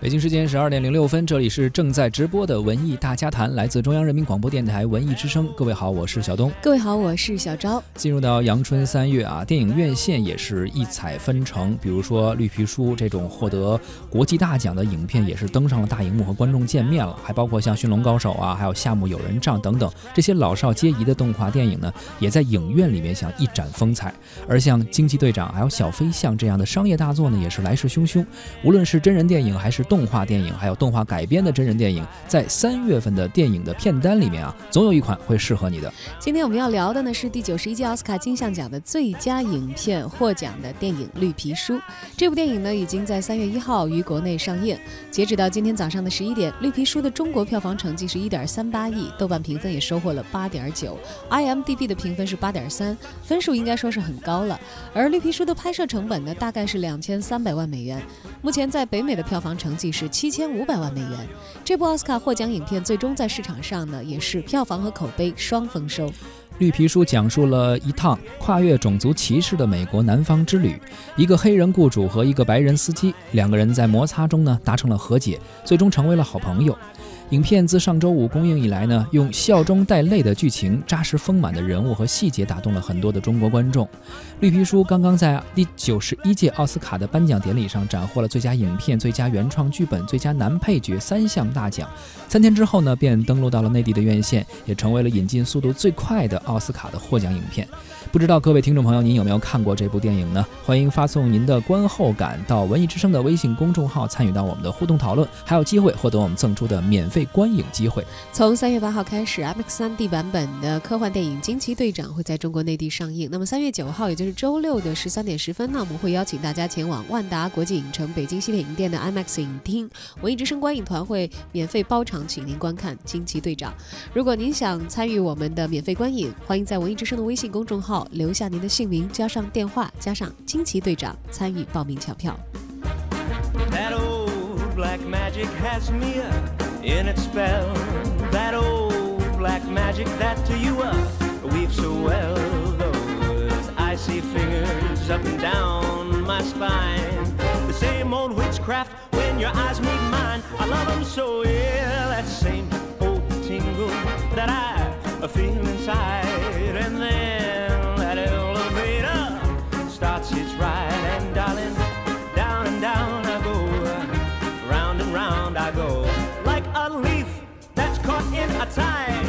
[0.00, 5.46] 北京时间十二点零六分，这里是正在直播的文艺大家谈，来自中央人民广播电台文艺之声。
[5.54, 6.50] 各位好，我是小东。
[6.62, 7.82] 各位好，我是小昭。
[7.96, 11.76] 进入到阳春三月啊，电影院线也是异彩纷呈。
[11.82, 13.78] 比如说《绿皮书》这种获得
[14.08, 17.14] 国际大奖的影片，也是登上了大荧幕和观众见面了。
[17.22, 24.14] 还包括像《驯龙高手》啊，还有《夏目友人帐》等等这些老少皆宜的动画电影呢，也在影院里面想一展风采。
[24.48, 28.24] 而像《惊奇队长》还有《小飞象》这样的商业大作呢，也是来势汹汹。
[28.64, 35.92] 无论是真人电影还是动画电影，还有动画改编的真人电影，在三月份的电影的片单里面啊，总有一款会适合你的。
[36.20, 41.74] 今天我们要聊的呢是第九十一届奥斯卡金像奖的最佳影片获奖的电影《绿皮书》。
[42.16, 44.78] 这部电影呢已经在三月一号于国内上映。
[45.10, 50.96] 截止到今天早上的十一点，《绿皮书》的中国票房成绩是一点三八亿，豆瓣评分也收获了八点九
[51.30, 54.56] ，IMDB 的评分是八点三，分数应该说是很高了。
[54.94, 58.00] 而《绿皮书》的拍摄成本呢大概是两千三百万美元，
[58.40, 61.10] 目前在北美的票房成即是七千五百万美元。
[61.64, 66.12] 这部奥斯卡获奖影片最终在市场上呢，也是票房和口碑双丰收。
[66.58, 70.78] 绿皮书讲述了一趟跨越种族歧视的美国南方之旅，
[71.16, 76.76] 一个黑人雇主和一个白人司机，两个人在摩擦中呢达成了和解，最终成为了好朋友。
[77.30, 83.88] 影片自上周五公映以来呢，用笑中带泪的剧情、扎实丰满的人物和细节打动了很多的中国观众。
[84.40, 91.88] 绿皮书刚刚在第九十一届奥斯卡的颁奖典礼上斩获了最佳影片、最佳原创剧本、最佳男配角三项大奖。
[92.28, 97.68] 三天之后呢，便登陆到了内地的院线，也成为了引进速度最快的奥斯卡的获奖影片。
[98.12, 100.44] 不知道各位听众朋友，您有没有看过这部电影呢？
[100.64, 108.04] 欢迎发送您的观后感到文艺之声的微信公众号，参与到我们的互动讨论，还有机会获得我们赠出的免费观影机会。
[108.32, 113.28] 从三月八号开始，IMAX 3D 版本的科幻电影《惊奇队长》会在中国内地上映。
[113.30, 119.88] 那么三月九号，也就是周六的十三点十分呢，我们会邀请大家前往万达国际影城北京西铁影店的 IMAX 影厅，
[120.20, 123.72] 文艺之声观影团会免费包场，请您观看《惊奇队长》。
[124.12, 127.99] 如果您想参与我们的免费观影，欢迎在文艺之声的微信公众号。
[128.10, 132.38] 留下您的姓名，加上电话，加上惊奇队长，参与报名抢票。
[133.70, 136.22] That old black magic has me
[136.82, 137.66] in its spell.
[138.32, 140.76] That old black magic that to you
[141.44, 142.34] weaves so well.
[142.78, 147.36] Those icy fingers up and down my spine.
[147.66, 150.42] The same old witchcraft when your eyes meet mine.
[150.58, 152.08] I love them so, yeah.
[152.08, 152.68] That same
[153.00, 153.90] old tingle
[154.34, 156.26] that I feel inside.
[156.76, 157.49] And then
[160.60, 160.92] right.
[161.14, 161.74] And darling,
[162.34, 163.56] down and down I go,
[164.68, 166.06] round and round I go,
[166.44, 167.28] like a leaf
[167.74, 169.26] that's caught in a tide.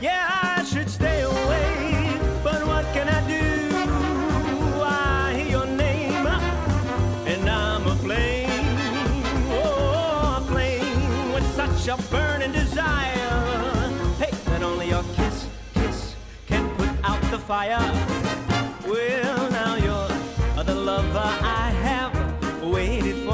[0.00, 3.44] Yeah, I should stay away, but what can I do?
[4.82, 6.26] I hear your name,
[7.26, 8.66] and I'm aflame.
[9.50, 13.30] Oh, aflame with such a burning desire.
[14.18, 16.14] Hey, that only your kiss, kiss
[16.46, 17.80] can put out the fire.
[18.86, 19.39] Well
[20.90, 21.30] lover
[21.62, 22.14] I have
[22.62, 23.29] waited for.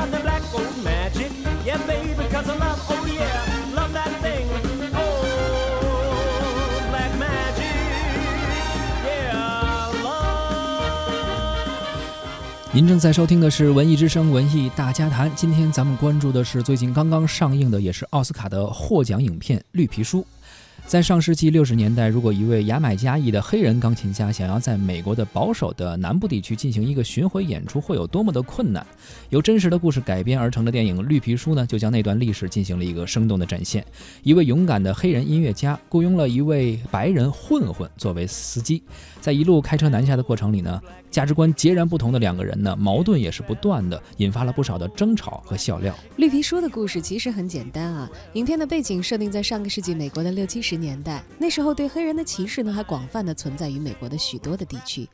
[0.00, 1.30] Love the black old magic.
[1.64, 3.44] Yeah, baby, because I love, oh yeah,
[3.74, 4.48] love that thing.
[4.94, 5.20] Oh,
[6.90, 7.74] black magic.
[9.04, 10.30] Yeah, love.
[12.72, 15.30] 您正在收听的是《文艺之声·文艺大家谈》。
[15.34, 20.20] 今天咱们关注的是最近刚刚上映的，也是奥斯卡的获奖影片《绿皮书》。
[20.90, 28.84] 在上世纪六十年代，如果一位牙买加裔的黑人钢琴家想要在美国的保守的南部地区进行一个巡回演出，会有多么的困难？
[29.28, 33.86] 由真实的故事改编而成的电影《绿皮书》呢，就将那段历史进行了一个生动的展现。
[34.24, 38.82] 一位勇敢的黑人音乐家雇佣了一位白人混混作为司机，
[39.20, 45.94] 在一路开车南下的过程里呢，价值观截然不同的两个人呢，矛盾也是不断的，引发了不少的争吵和笑料。
[46.16, 50.80] 《绿皮书》的故事其实很简单啊，影片的背景设定在上个世纪美国的六七十。
[50.80, 55.06] 年代那时候对黑人的歧视呢还广泛的存在于美国的许多的地区。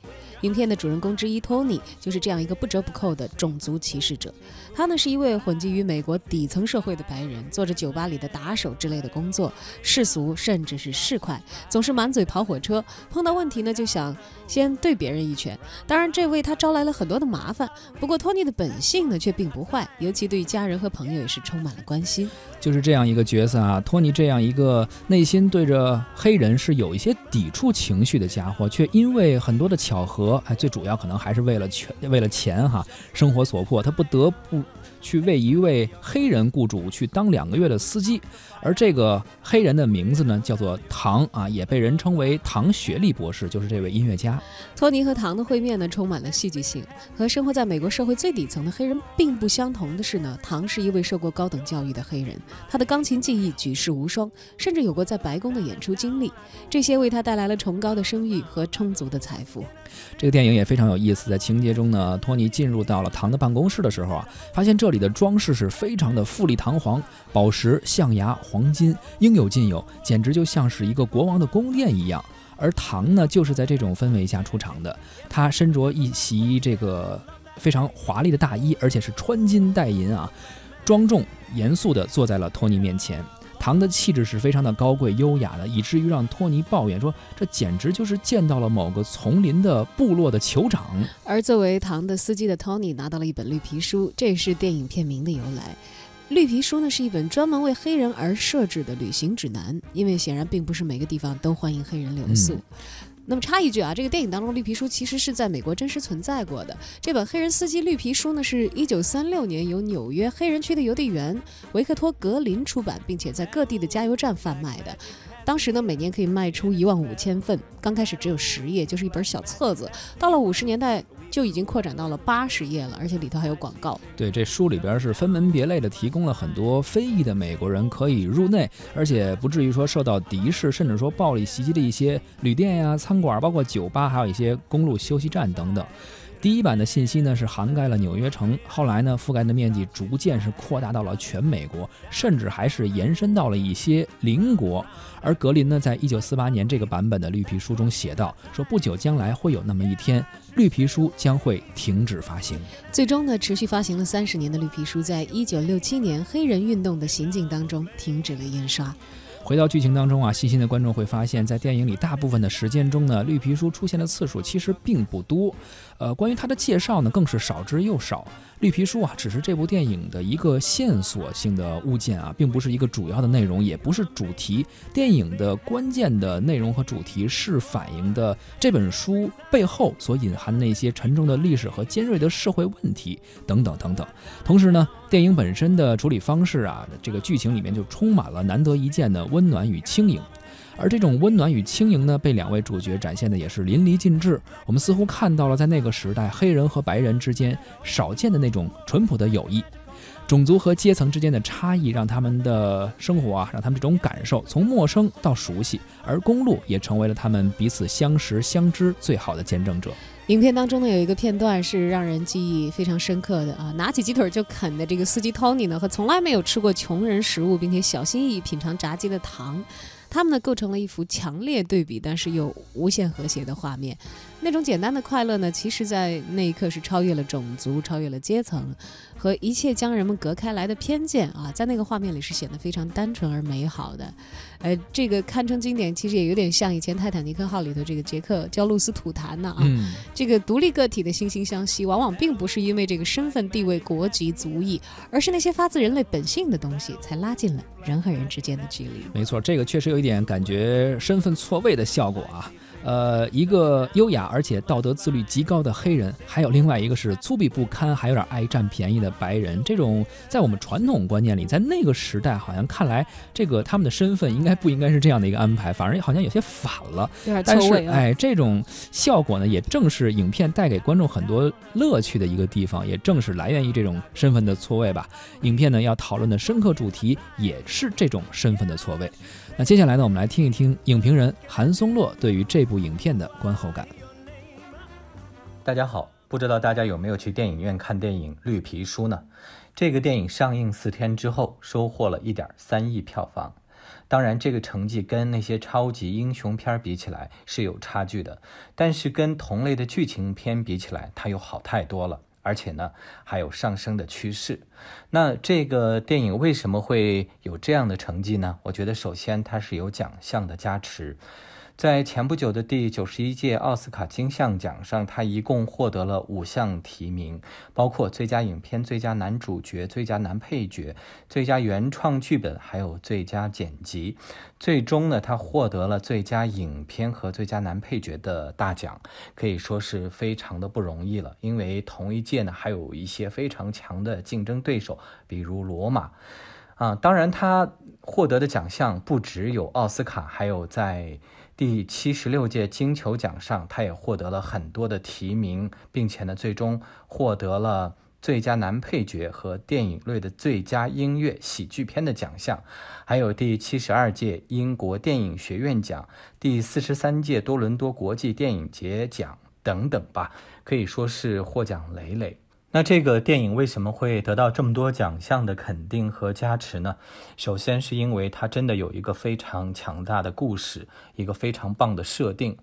[0.42, 4.32] 影片的主人公之一托尼就是这样一个不折不扣的种族歧视者。
[4.74, 9.52] 他呢是一位混迹于美国底层社会的白人，做着酒吧里的打手之类的工作，
[9.82, 12.84] 世俗甚至是市侩，总是满嘴跑火车。
[13.10, 14.16] 碰到问题呢就想
[14.46, 15.58] 先对别人一拳。
[15.86, 17.68] 当然，这为他招来了很多的麻烦。
[18.00, 22.28] 不过，托尼的本性呢却并不坏，尤其对家人和朋友也是充满了关心。
[22.58, 34.62] 就是这样一个角色啊，托尼这样一个内心对着黑人是有一些抵触情绪的家伙，却因为很多的巧合，哎，最主要可能还是为了权，为了钱哈，生活所迫，他不得不。
[35.02, 38.20] 去为一位黑人雇主去当两个月的司机，
[38.60, 44.42] 而这个黑人的名字呢，叫做唐啊，也被人称为唐雪莉博士，就是这位音乐家。
[44.74, 46.84] 托尼和唐的会面呢，充满了戏剧性。
[47.16, 52.36] 和生活在美国社会最底层的黑人并不相同的是呢，唐是一位受过高等教育的黑人，
[52.68, 54.28] 他的钢琴技艺举世无双，
[54.58, 56.32] 甚至有过在白宫的演出经历，
[56.68, 59.64] 这些为他带来了崇高的声誉和充足的财富。
[60.18, 64.96] 这个电影也非常有意思，在情节中呢，托尼进入到了唐的办公室的时候啊，发现这里。
[64.96, 72.24] 的装饰是非常的富丽堂皇，宝石、象牙、黄金应有尽有，简直就像是一个国王的宫殿一样。
[72.56, 74.98] 而唐呢，就是在这种氛围下出场的。
[75.28, 77.20] 他身着一袭这个
[77.56, 80.30] 非常华丽的大衣，而且是穿金戴银啊，
[80.84, 81.24] 庄重
[81.54, 83.24] 严肃地坐在了托尼面前。
[83.58, 90.84] 唐的气质是非常的高贵优雅的，以至于让托尼抱怨说：“这简直就是见到了某个丛林的部落的酋长。”
[91.24, 95.74] 而作为唐的司机的托尼拿到了一本绿皮书，这也是电影片名的由来。
[96.28, 102.58] 绿皮书呢是一本专门为黑人而设置的旅行指南，因为显然并不是每个地方都欢迎黑人留宿。
[103.26, 106.76] 那么插一句啊，这个电影当中绿皮书其实是在美国真实存在过的。
[107.00, 111.40] 这本黑人司机绿皮书呢，是一九三六年由纽约黑人区的邮递员
[111.72, 114.96] 维克托·格林出版，并且在各地的加油站贩卖的。
[115.44, 117.56] 当时呢，每年可以卖出一万五千份。
[117.80, 119.88] 刚开始只有十页，就是一本小册子。
[120.18, 121.04] 到了五十年代。
[121.30, 124.00] 就已经扩展到了八十页了，而且里头还有广告。
[124.16, 135.84] 对，这书里边是分门别类的提供了很多非裔的美国人可以入内，而且不至于说受到敌视，甚至说暴力袭击的一些旅店呀、餐馆，包括酒吧，还有一些公路休息站等等。
[136.46, 144.86] 第一版的信息呢是涵盖了纽约城，后来呢覆盖的面积逐渐是扩大到了全美国，甚至还是延伸到了一些邻国。
[145.20, 152.56] 而格林呢，在一九四八年这个版本的绿皮书中写道：“说不久将来会有那么一天，绿皮书将会停止发行。”
[152.92, 158.94] 最终呢，持续发行了三十年的绿皮书，在一九六七年黑人运动的行进当中停止了印刷。
[159.42, 165.54] 回到剧情当中啊，细心的观众会发现，在电影里大部分的时间中呢，绿皮书出现的次数其实并不多。
[165.98, 168.26] 呃，关于它的介绍呢，更是少之又少。
[168.60, 174.64] 绿皮书啊，只是这部电影的一个线索性的物件啊，并不是一个主要的内容，也不是主题。
[174.94, 184.06] 电影的关键的内容和主题是反映的这本书背后所隐含的那些沉重的历史和尖锐的社会问题等等等等。
[184.42, 190.18] 同时呢，电影本身的处理方式啊，这个剧情里面就充满了难得一见的温暖与轻盈。
[190.78, 194.40] 而这种温暖与轻盈呢，被两位主角展现的也是淋漓尽致。
[194.66, 199.64] 我们似乎看到了在那个时代黑人和白人之间少见的那种淳朴的友谊，
[200.26, 209.90] 种族和阶层之间的差异让他们的生活啊，让他们这种感受从陌生到熟悉，而公路也成为了他们彼此相识相知最好的见证者。
[210.26, 219.62] 影片当中呢，有一个片段是让人记忆非常深刻的啊，拿起鸡腿就啃的这个司机 Tony 呢，和从来没有吃过穷人食物并且小心翼翼品尝炸鸡的糖。
[220.08, 223.96] 他们呢构成了一幅强烈对比，但是又无限和谐的画面。
[224.46, 228.72] 那种简单的快乐呢，其实，在那一刻是超越了种族、超越了阶层
[229.18, 234.14] 和一切将人们隔开来的偏见啊，在那个画面里是显得非常单纯而美好的。
[234.60, 239.66] 呃，这个堪称经典，其实也有点像以前泰坦尼克号里头这个杰克叫露丝吐痰呢啊。
[240.14, 249.02] 这个独立个体的惺惺相惜，往往并不是因为这个身份地位、国籍、族裔，而是那些发自人类本性的东西，才拉近了人和人之间的距离。
[249.12, 252.48] 没错，这个确实有一点感觉身份错位的效果啊。
[252.86, 259.60] 呃，一个优雅而且道德自律极高的黑人，还有另外一个是粗鄙不堪还有点爱占便宜的白人。
[259.64, 267.10] 这种在我们传统观念里，在那个时代好像看来，这个他们的身份应该不应该是这样的一个安排，反而好像有些反了。
[267.44, 275.08] 但是，哎，这种效果呢，也正是影片带给观众很多乐趣的一个地方，也正是来源于这种身份的错位吧。
[275.42, 279.10] 影片呢要讨论的深刻主题也是这种身份的错位。
[279.58, 283.88] 那接下来呢，我们来听一听影评人韩松洛对于这部影片的观后感。
[285.64, 289.24] 大家好，不知道大家有没有去电影院看电影《绿皮书》呢？
[289.74, 293.54] 这个电影上映四天之后，收获了一点三亿票房。
[294.08, 298.42] 当然，这个成绩跟那些超级英雄片比起来是有差距的，
[298.74, 302.20] 但是跟同类的剧情片比起来，它又好太多了。
[302.46, 302.92] 而且呢，
[303.24, 304.60] 还有上升的趋势。
[305.10, 308.60] 那这个电影为什么会有这样的成绩呢？
[308.62, 311.16] 我觉得首先它是有奖项的加持。
[311.76, 317.38] 在前不久的第九十一届奥斯卡金像奖上，他一共获得了五项提名，
[317.74, 320.96] 包括最佳影片、最佳男主角、最佳男配角、
[321.28, 324.16] 最佳原创剧本，还有最佳剪辑。
[324.58, 328.98] 最终呢，他获得了最佳影片和最佳男配角的大奖，
[329.34, 331.36] 可以说是非常的不容易了。
[331.42, 336.06] 因为同一届呢，还有一些非常强的竞争对手，比如《罗马》。
[336.76, 341.18] 啊，当然，他获得的奖项不只有奥斯卡，还有在
[341.56, 352.62] 第七十六届金球奖上，他也获得了很多的提名，并且呢，最终获得了最佳男配角和电影类的最佳音乐喜剧片的奖项，
[353.06, 356.06] 还有第七十二届英国电影学院奖、
[356.38, 360.32] 第四十三届多伦多国际电影节奖等等吧，
[360.62, 362.38] 可以说是获奖累累。
[362.76, 366.94] 那这个电影为什么会得到这么多奖项的肯定和加持呢？
[367.38, 372.54] 首先是因为它真的有一个非常强大的故事，一个非常棒的设定。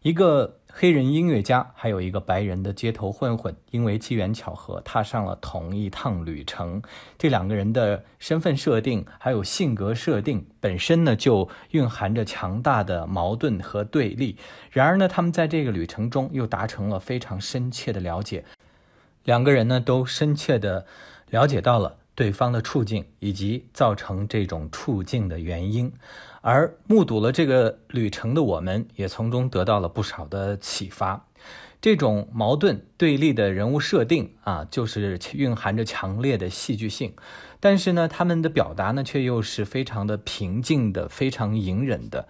[0.00, 6.80] 一个黑人音乐家，还有一个白人的街头混混，因为机缘巧合踏上了同一趟旅程。
[7.18, 14.38] 这两个人的身份设定还有性格设定本身呢，就蕴含着强大的矛盾和对立。
[14.70, 18.42] 然而呢，他们在这个旅程中又达成了非常深切的了解。
[19.30, 20.84] 两个人呢，都深切地
[21.28, 25.92] 了解到了对方的处境以及造成这种处境的原因，
[26.40, 31.28] 而目睹了这个旅程的我们，也从中得到了不少的启发。
[31.80, 37.14] 这种矛盾对立的人物设定啊，就是蕴含着强烈的戏剧性，
[37.60, 42.26] 但是呢，他们的表达呢，却又是非常的平静的，非常隐忍的，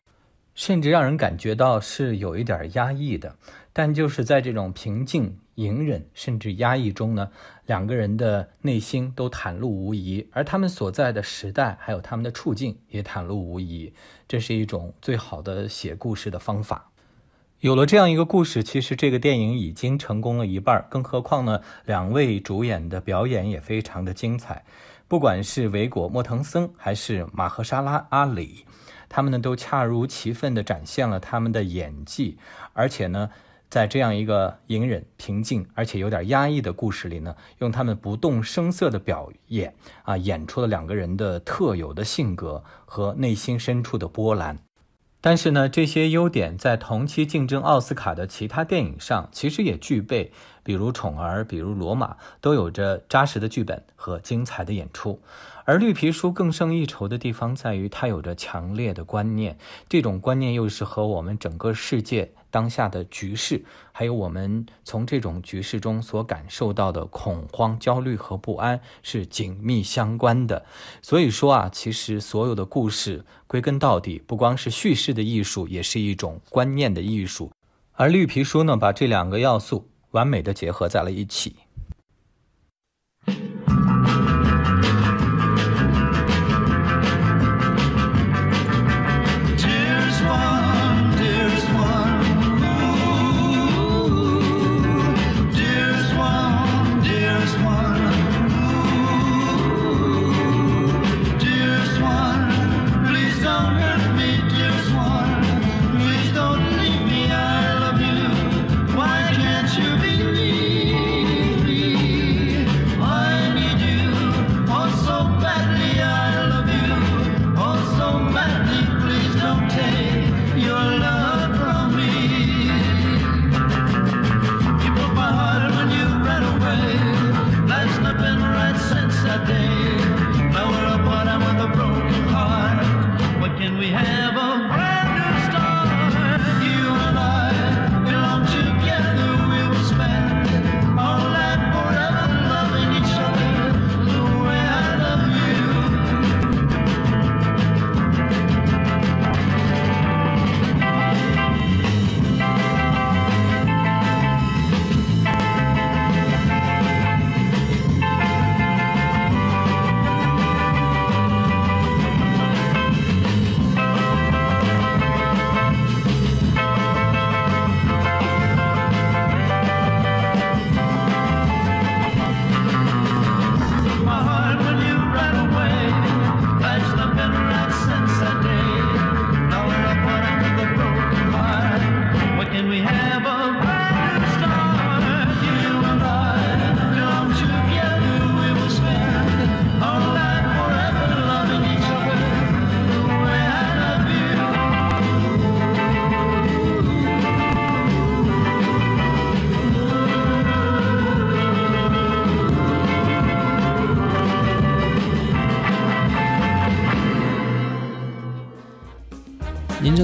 [0.54, 3.36] 甚至让人感觉到是有一点压抑的。
[3.72, 5.38] 但就是在这种平静。
[5.60, 7.30] 隐忍甚至压抑中呢，
[7.66, 13.92] 两个人的内心都袒露无遗，而他们所在的时代还有他们的处境也袒露无遗。
[14.26, 16.90] 这是一种最好的写故事的方法。
[17.60, 20.86] 有了这样一个故事，其实这个电影已经成功了一半。
[20.88, 24.64] 更何况呢，两位主演的表演也非常的精彩，
[25.06, 28.64] 不管是维果·莫腾森还是马赫沙拉·阿里，
[29.10, 32.38] 他们呢都恰如其分地展现了他们的演技，
[32.72, 33.28] 而且呢。
[33.70, 39.72] 在这样一个隐忍、平静而且有点压抑的故事里呢，用他们不动声色的表演
[40.02, 44.58] 啊，演出了两个人的特有的性格和内心深处的波澜。
[45.22, 50.32] 但是呢，这些优点在同期竞争奥斯卡的其他电影上其实也具备，
[50.64, 55.20] 比如《宠儿》、比如《罗马》，都有着扎实的剧本和精彩的演出。
[55.66, 59.58] 而《绿皮书》更胜一筹的地方在于，它有着强烈的观念，
[59.88, 62.32] 这种观念又是和我们整个世界。
[62.50, 70.64] 当下的局势，还有我们从这种局势中所感受到的恐慌、焦虑和不安是紧密相关的。
[71.00, 77.50] 所以说啊，其实所有的故事归根到底，不光是叙事的艺术，也是一种观念的艺术。
[77.92, 81.56] 而绿皮书呢，把这两个要素完美的结合在了一起。
[134.04, 134.49] heaven.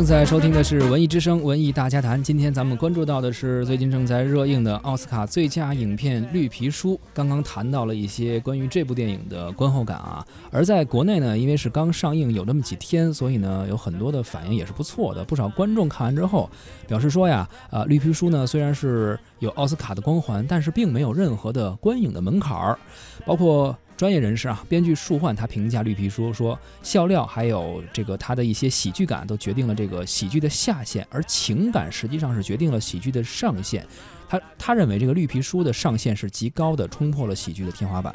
[0.06, 2.20] 在收听的是《文艺之声·文艺大家谈》。
[2.22, 6.94] 今天咱们关注到的是最近正在热映的奥斯卡最佳影片《绿皮书》。
[7.12, 10.24] 刚刚谈到了一些关于这部电影的观后感啊。
[10.52, 15.24] 而在国内呢，因为是刚上映有这么几天，所以呢有很多的反应也是不错的。
[15.24, 16.48] 不少观众看完之后
[16.86, 22.78] 表示说呀，呃，《绿皮书》呢虽然是有奥斯卡的光环，但是并没有任何的观影的门槛儿，
[23.24, 23.76] 包括。
[23.96, 33.86] 专业人士啊，编剧树焕他评价《绿皮书》说，笑料还有这个他的一些喜剧感，都决定了这个喜剧的下限，而情感实际上是决定了喜剧的上限。
[34.28, 38.12] 他他认为这个绿皮书的上限是极高的，冲破了喜剧的天花板。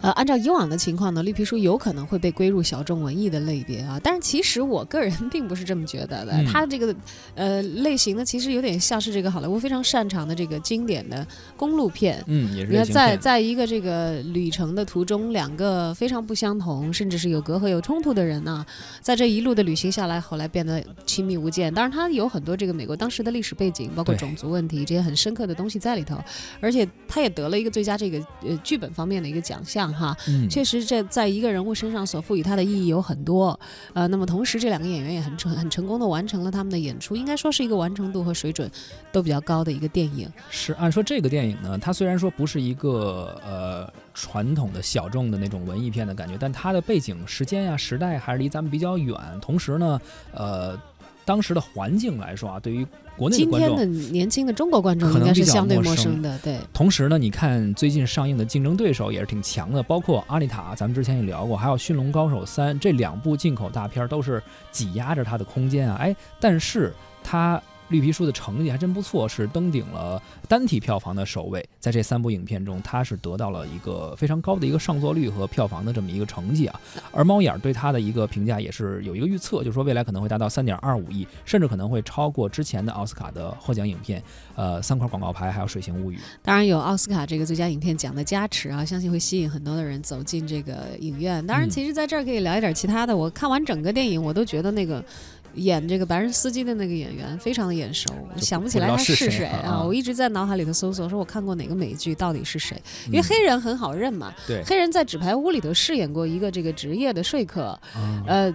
[0.00, 4.00] 呃，按照以往的情况呢，绿皮书有可能会被归入小众文艺的类别啊。
[4.02, 6.44] 但是其实我个人 并不是这么觉得的。
[6.44, 6.94] 它这个
[7.36, 11.24] 呃类型呢，其实有点像是这个好莱坞非常擅长的这个经典的
[11.56, 12.22] 公路片。
[12.26, 12.72] 嗯，也是。
[12.72, 18.66] 你看，在在一个这个旅程的途中，两个非常不相同，甚至是有隔阂、有冲突的人呢，
[19.00, 21.72] 在这一路的旅行下来，后来变得亲密无间。
[21.72, 25.51] 当然，它有很多这个美国当时的历史背景，包括种族问题这些很深刻的。
[25.54, 26.16] 东西在里头，
[26.60, 30.16] 而且他也得了一个最佳这个呃剧本方面的一个奖项哈。
[30.28, 33.58] 嗯，确实这在一个人物身上所赋予他的意义有很多。
[33.92, 38.70] 呃，那么同时这两个演员也很成很成功的完成了他们的演出，应该说是一个完成度和水准
[39.10, 40.30] 都比较高的一个电影。
[40.50, 49.16] 是按说这个电影呢，它虽然说不是一个呃传统的小众的那种文艺片的感觉，但它的背景时间呀时代还是离咱们比较远。
[49.40, 50.00] 同时呢，
[50.32, 50.78] 呃。
[51.24, 52.86] 当时的环境来说啊，对于
[53.16, 56.38] 国内的观众，今天的年轻的中国观众应该是相对陌生的。
[56.38, 65.96] 对，同时呢，你看最近上映的竞争对手也是挺强的，包括《阿丽塔》，咱们之前也聊过，还有《驯龙高手三》这两部进口大片都是挤压着它的空间啊。
[66.00, 67.62] 哎，但是它。
[67.92, 71.64] 绿皮书的成绩还真不错，是登顶了单体票房的首位。
[71.78, 76.80] 在这三部影片中，它是得到了一个非常高的一个上座率和票房的这么一个成绩啊。
[77.12, 84.22] 而猫眼对它的一个评价也是有一个预测，就是说未来可能会达到三点二五亿，甚至可能会超过之前的奥斯卡的获奖影片，
[84.56, 86.16] 呃，三块广告牌还有《水形物语》。
[86.42, 91.46] 当然有奥斯卡这个最佳影片奖的加持啊，相信会吸引很多的人走进这个影院。
[91.46, 93.14] 当然，其实在这儿可以聊一点其他的。
[93.14, 95.04] 我看完整个电影，我都觉得那个。
[95.54, 99.82] 演这个白人司机的那个演员非常的眼熟，想不起来他是谁啊！
[99.84, 102.80] 我一直在脑海里头搜索，说我看过哪个美剧，到底是谁？
[103.06, 104.32] 因为黑人很好认嘛。
[104.46, 107.78] 对，黑人在纸牌屋里头饰演过一个这个职业的说客，
[108.26, 108.52] 呃，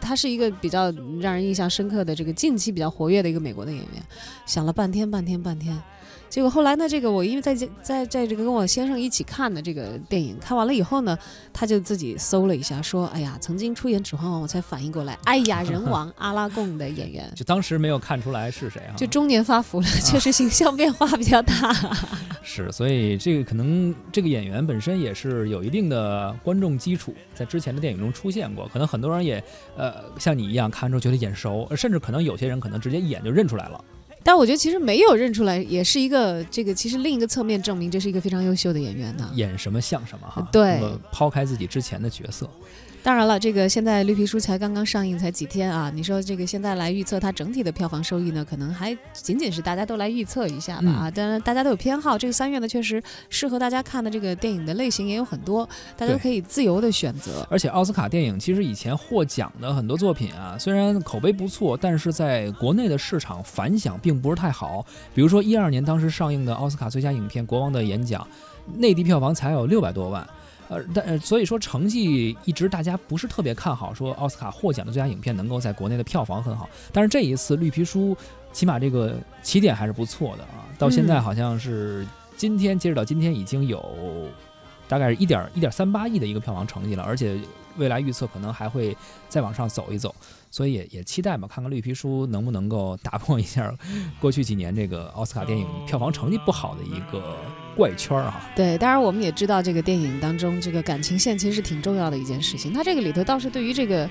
[0.00, 4.02] 他是一个比较让人印象深刻的这个近期比较活跃的一个美国的演员。
[4.44, 5.76] 想了半天，半天，半天。
[6.36, 6.86] 结果后来呢？
[6.86, 11.18] 这个我因为在在在这个跟我先生一起看的这个电影，看完了以后呢，
[11.50, 18.92] 他就自己搜了一下，说：“哎呀，曾经出演《指环王》，我才反应过来，哎呀，人王阿拉贡的演员，就当时没有看出来是谁啊？
[18.98, 21.74] 就中年发福了，确实形象变化比较大。
[22.44, 29.42] 是，所以这个可能这个演员本身也是有一定的观众基础，在之前的电影中出现过，可能很多人也
[29.74, 33.82] 呃像你一样看之后觉得眼熟，甚至可能有些人可能直接一眼就认出来了。”
[34.26, 39.30] 但我觉得其实没有认出来，也是一个这个，其实另一个侧面证明这是一个非常优秀的演员呢。
[39.34, 40.48] 演什么像什么哈。
[40.50, 40.82] 对。
[41.12, 42.50] 抛开自己之前的角色。
[43.06, 45.92] 当然了，这个现在《绿皮书》才刚刚上映，才几天啊？
[45.94, 48.44] 你说这个现在来预测它整体的票房收益呢？
[48.44, 51.10] 可能还仅仅是大家都来预测一下吧啊！
[51.12, 57.46] 当然大家都有偏好，这个三月呢确实适合大家看的这个电影的类型也有很多，大家可以自由的选择。
[57.48, 64.84] 而且奥斯卡电影其实以前获奖的很多作品啊，虽然口碑不错，但是在国内的市场反响并不是太好。
[65.14, 68.20] 比如说一二年当时上映的奥斯卡最佳影片《国王的演讲》，
[68.76, 70.26] 内地票房才有六百多万。
[70.68, 76.68] 呃，但所以说成绩一直大家不是特别看好，说奥斯卡获奖的最佳影片能够在国内的票房很好。
[76.92, 78.14] 但是这一次《绿皮书》
[78.52, 82.04] 起码这个起点还是不错的啊，到现在好像是
[82.36, 84.28] 今天截止到今天已经有
[84.88, 87.38] 大概是一点一点三八亿的一个票房成绩了，而且
[87.76, 88.96] 未来预测可能还会
[89.28, 90.12] 再往上走一走，
[90.50, 93.72] 所以也也期待吧，看看《绿皮书》能不能够打破一下
[94.18, 97.36] 过去几年这个奥斯卡电影票房成绩不好的一个。
[97.76, 98.50] 怪圈儿啊！
[98.56, 102.72] 对，当然我们也知道这个电影当中这个感情线其实是挺重要的一件事情。
[102.72, 104.08] 它这个里头倒是对于这个，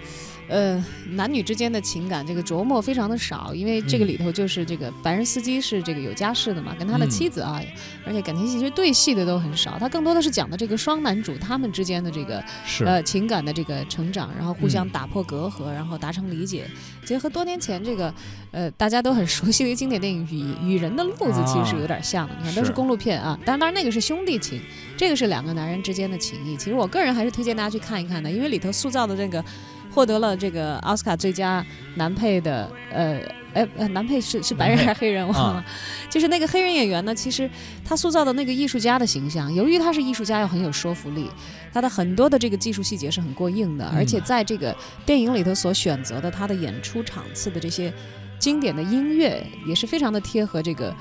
[0.47, 7.60] 呃，男女之间的情感这个琢磨非常的少，因为这个里头就是这个白人司机是这个有家室的嘛，跟他的妻子啊，
[8.06, 12.43] 而且感情戏其实对戏的都很少，他更多的是讲的这个双男主他们之间的这个
[12.86, 16.65] 呃情感的这个成长，然后互相打破隔阂，然后达成理解。
[17.04, 18.12] 结合多年前这个
[18.51, 23.55] 呃大家都很熟悉的经典电影《与与人的路子》，其实是有点像的，你看都是公路片啊，但。
[23.60, 24.62] 当然，那个是兄弟情，
[24.98, 26.56] 这个是两个男人之间的情谊。
[26.58, 29.44] 其实我个人还是推荐大家去看一看的，因为里头塑造的这个
[29.91, 31.65] 获得了这个奥斯卡最佳
[31.96, 33.20] 男配的呃。
[33.56, 35.26] 哎，男配是是白人还是黑人？
[35.26, 35.65] 忘了。
[36.12, 37.50] 就是那个黑人演员呢，其实
[37.86, 41.32] 他塑造的那个艺术家的形象，由于他是艺术家，又很有说服力。
[41.72, 47.94] 他的很多的这个技术细节是很过硬的，而且在这个电影里头所选择的他的演出场次的这些
[48.38, 50.94] 经典的音乐，也是非常的贴合这个。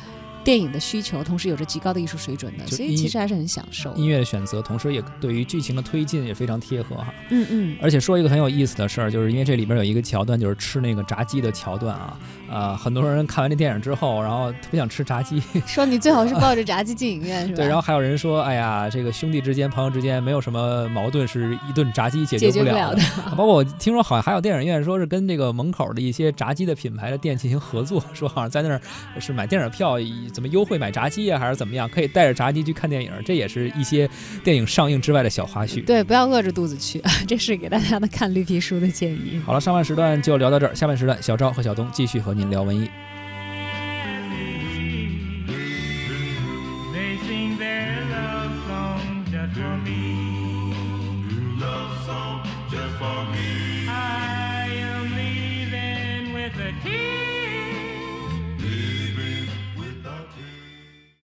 [0.45, 7.13] 电影的需求，同时有着极高的艺术水准的，所以其实还是很享受音乐的选择，同时也对于剧情的推进也非常贴合哈。
[7.31, 7.77] 嗯嗯。
[7.81, 12.19] 而且说一个很有意思的事儿，就是因为这里边有一个桥段，就是吃那个炸鸡的桥段啊。
[12.51, 17.57] 啊，很多人看完这电影之后，然后特别想吃炸鸡，说你最好是抱着炸鸡进影院是吧？
[17.65, 23.03] 对，然后还有人说，哎呀，这个兄弟之间、朋友之间没有什么矛盾，是一顿炸鸡解决不了的。
[23.37, 28.81] 包括我听说好像还有电影院说是跟这个门口的一些炸鸡的品牌的店进行合作，说好像在那儿
[29.19, 29.99] 是买电影票
[30.35, 34.07] 怎么优惠买炸鸡啊，还是怎么样，可以带着炸鸡去看电影，这也是一些
[34.43, 35.83] 电影上映之外的小花絮。
[35.85, 39.41] 对，不要饿着肚子去， 这是给大家的看绿皮书的建议。
[39.47, 42.91] 好了，上半时段就聊到这儿，下半时段小赵和小东继续和您聊文艺。